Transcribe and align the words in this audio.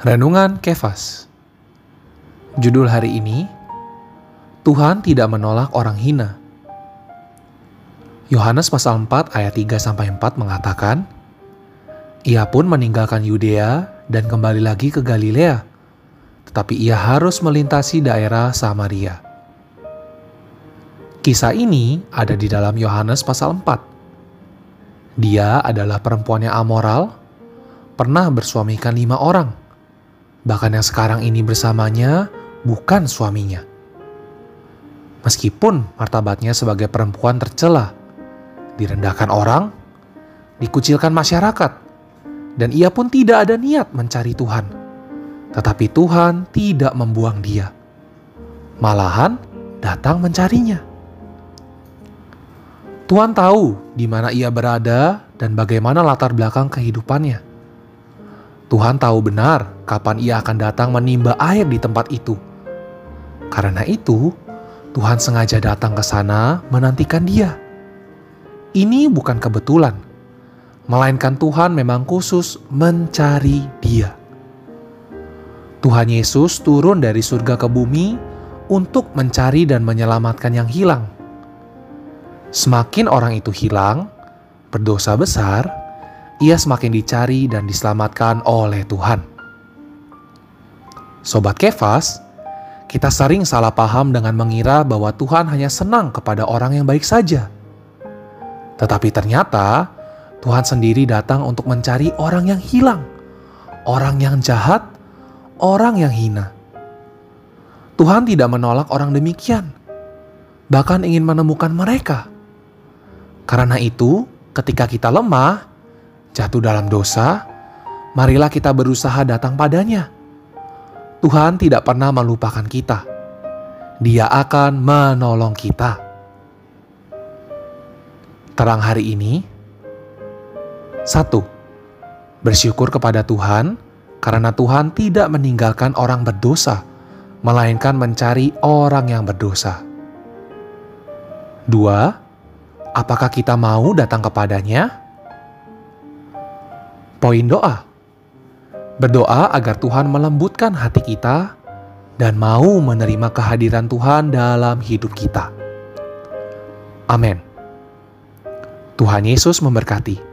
Renungan 0.00 0.56
Kefas. 0.64 1.28
Judul 2.56 2.88
hari 2.88 3.20
ini 3.20 3.44
Tuhan 4.64 5.04
tidak 5.04 5.28
menolak 5.28 5.68
orang 5.76 6.00
hina. 6.00 6.40
Yohanes 8.32 8.72
pasal 8.72 9.04
4 9.04 9.36
ayat 9.36 9.52
3 9.52 9.76
sampai 9.76 10.08
4 10.08 10.40
mengatakan 10.40 11.04
Ia 12.24 12.48
pun 12.48 12.64
meninggalkan 12.64 13.28
Yudea 13.28 13.92
dan 14.08 14.24
kembali 14.24 14.64
lagi 14.64 14.88
ke 14.88 15.04
Galilea 15.04 15.68
tetapi 16.48 16.80
ia 16.80 16.96
harus 16.96 17.44
melintasi 17.44 18.00
daerah 18.00 18.56
Samaria. 18.56 19.20
Kisah 21.20 21.52
ini 21.52 22.00
ada 22.08 22.40
di 22.40 22.48
dalam 22.48 22.72
Yohanes 22.80 23.20
pasal 23.20 23.52
4 23.52 25.20
Dia 25.20 25.60
adalah 25.60 26.00
perempuan 26.00 26.48
yang 26.48 26.56
amoral 26.56 27.12
pernah 28.00 28.32
bersuamikan 28.32 28.96
lima 28.96 29.20
orang 29.20 29.59
bahkan 30.44 30.72
yang 30.72 30.84
sekarang 30.84 31.20
ini 31.20 31.44
bersamanya 31.44 32.32
bukan 32.64 33.04
suaminya. 33.04 33.64
Meskipun 35.20 35.84
martabatnya 36.00 36.56
sebagai 36.56 36.88
perempuan 36.88 37.36
tercela, 37.36 37.92
direndahkan 38.80 39.28
orang, 39.28 39.68
dikucilkan 40.56 41.12
masyarakat, 41.12 41.72
dan 42.56 42.68
ia 42.72 42.88
pun 42.88 43.12
tidak 43.12 43.48
ada 43.48 43.60
niat 43.60 43.92
mencari 43.92 44.32
Tuhan. 44.32 44.64
Tetapi 45.52 45.86
Tuhan 45.92 46.48
tidak 46.54 46.96
membuang 46.96 47.44
dia. 47.44 47.68
Malahan 48.80 49.36
datang 49.84 50.24
mencarinya. 50.24 50.80
Tuhan 53.10 53.34
tahu 53.34 53.74
di 53.98 54.06
mana 54.06 54.30
ia 54.30 54.48
berada 54.54 55.26
dan 55.34 55.58
bagaimana 55.58 56.00
latar 56.00 56.30
belakang 56.30 56.70
kehidupannya. 56.70 57.49
Tuhan 58.70 59.02
tahu 59.02 59.18
benar 59.18 59.66
kapan 59.82 60.22
ia 60.22 60.38
akan 60.38 60.56
datang 60.62 60.94
menimba 60.94 61.34
air 61.42 61.66
di 61.66 61.74
tempat 61.74 62.06
itu. 62.14 62.38
Karena 63.50 63.82
itu, 63.82 64.30
Tuhan 64.94 65.18
sengaja 65.18 65.58
datang 65.58 65.98
ke 65.98 66.06
sana 66.06 66.62
menantikan 66.70 67.26
dia. 67.26 67.58
Ini 68.70 69.10
bukan 69.10 69.42
kebetulan, 69.42 69.98
melainkan 70.86 71.34
Tuhan 71.34 71.74
memang 71.74 72.06
khusus 72.06 72.62
mencari 72.70 73.66
dia. 73.82 74.14
Tuhan 75.82 76.06
Yesus 76.06 76.62
turun 76.62 77.02
dari 77.02 77.26
surga 77.26 77.58
ke 77.58 77.66
bumi 77.66 78.14
untuk 78.70 79.10
mencari 79.18 79.66
dan 79.66 79.82
menyelamatkan 79.82 80.54
yang 80.54 80.70
hilang. 80.70 81.10
Semakin 82.54 83.10
orang 83.10 83.34
itu 83.34 83.50
hilang, 83.50 84.06
berdosa 84.70 85.18
besar, 85.18 85.79
ia 86.40 86.56
semakin 86.56 86.90
dicari 86.96 87.44
dan 87.46 87.68
diselamatkan 87.68 88.40
oleh 88.48 88.82
Tuhan. 88.88 89.20
Sobat 91.20 91.60
Kefas, 91.60 92.24
kita 92.88 93.12
sering 93.12 93.44
salah 93.44 93.70
paham 93.70 94.10
dengan 94.10 94.32
mengira 94.32 94.80
bahwa 94.82 95.12
Tuhan 95.12 95.46
hanya 95.52 95.68
senang 95.68 96.08
kepada 96.10 96.48
orang 96.48 96.80
yang 96.80 96.88
baik 96.88 97.04
saja. 97.04 97.52
Tetapi 98.80 99.12
ternyata 99.12 99.92
Tuhan 100.40 100.64
sendiri 100.64 101.04
datang 101.04 101.44
untuk 101.44 101.68
mencari 101.68 102.08
orang 102.16 102.48
yang 102.48 102.58
hilang, 102.58 103.04
orang 103.84 104.16
yang 104.18 104.40
jahat, 104.40 104.80
orang 105.60 106.00
yang 106.00 106.10
hina. 106.10 106.50
Tuhan 108.00 108.24
tidak 108.24 108.48
menolak 108.48 108.88
orang 108.88 109.12
demikian, 109.12 109.76
bahkan 110.72 111.04
ingin 111.04 111.22
menemukan 111.22 111.68
mereka. 111.68 112.32
Karena 113.44 113.76
itu, 113.76 114.24
ketika 114.56 114.88
kita 114.88 115.12
lemah, 115.12 115.69
jatuh 116.32 116.62
dalam 116.62 116.86
dosa, 116.86 117.46
marilah 118.14 118.48
kita 118.48 118.70
berusaha 118.74 119.22
datang 119.26 119.58
padanya 119.58 120.20
Tuhan 121.20 121.60
tidak 121.60 121.84
pernah 121.84 122.08
melupakan 122.16 122.64
kita. 122.64 123.04
Dia 124.00 124.24
akan 124.24 124.80
menolong 124.80 125.52
kita. 125.52 126.00
Terang 128.56 128.80
hari 128.80 129.12
ini, 129.12 129.44
satu, 131.04 131.44
bersyukur 132.40 132.88
kepada 132.88 133.20
Tuhan 133.20 133.76
karena 134.24 134.48
Tuhan 134.56 134.96
tidak 134.96 135.28
meninggalkan 135.28 135.92
orang 136.00 136.24
berdosa, 136.24 136.80
melainkan 137.44 138.00
mencari 138.00 138.56
orang 138.64 139.12
yang 139.12 139.28
berdosa. 139.28 139.84
Dua, 141.68 142.16
apakah 142.96 143.28
kita 143.28 143.60
mau 143.60 143.92
datang 143.92 144.24
kepadanya? 144.24 145.09
Poin 147.20 147.44
doa 147.44 147.84
Berdoa 149.00 149.52
agar 149.52 149.76
Tuhan 149.80 150.08
melembutkan 150.08 150.76
hati 150.76 151.00
kita 151.00 151.56
dan 152.20 152.36
mau 152.36 152.80
menerima 152.84 153.32
kehadiran 153.32 153.88
Tuhan 153.88 154.28
dalam 154.28 154.76
hidup 154.84 155.16
kita. 155.16 155.48
Amin. 157.08 157.40
Tuhan 159.00 159.24
Yesus 159.24 159.64
memberkati. 159.64 160.29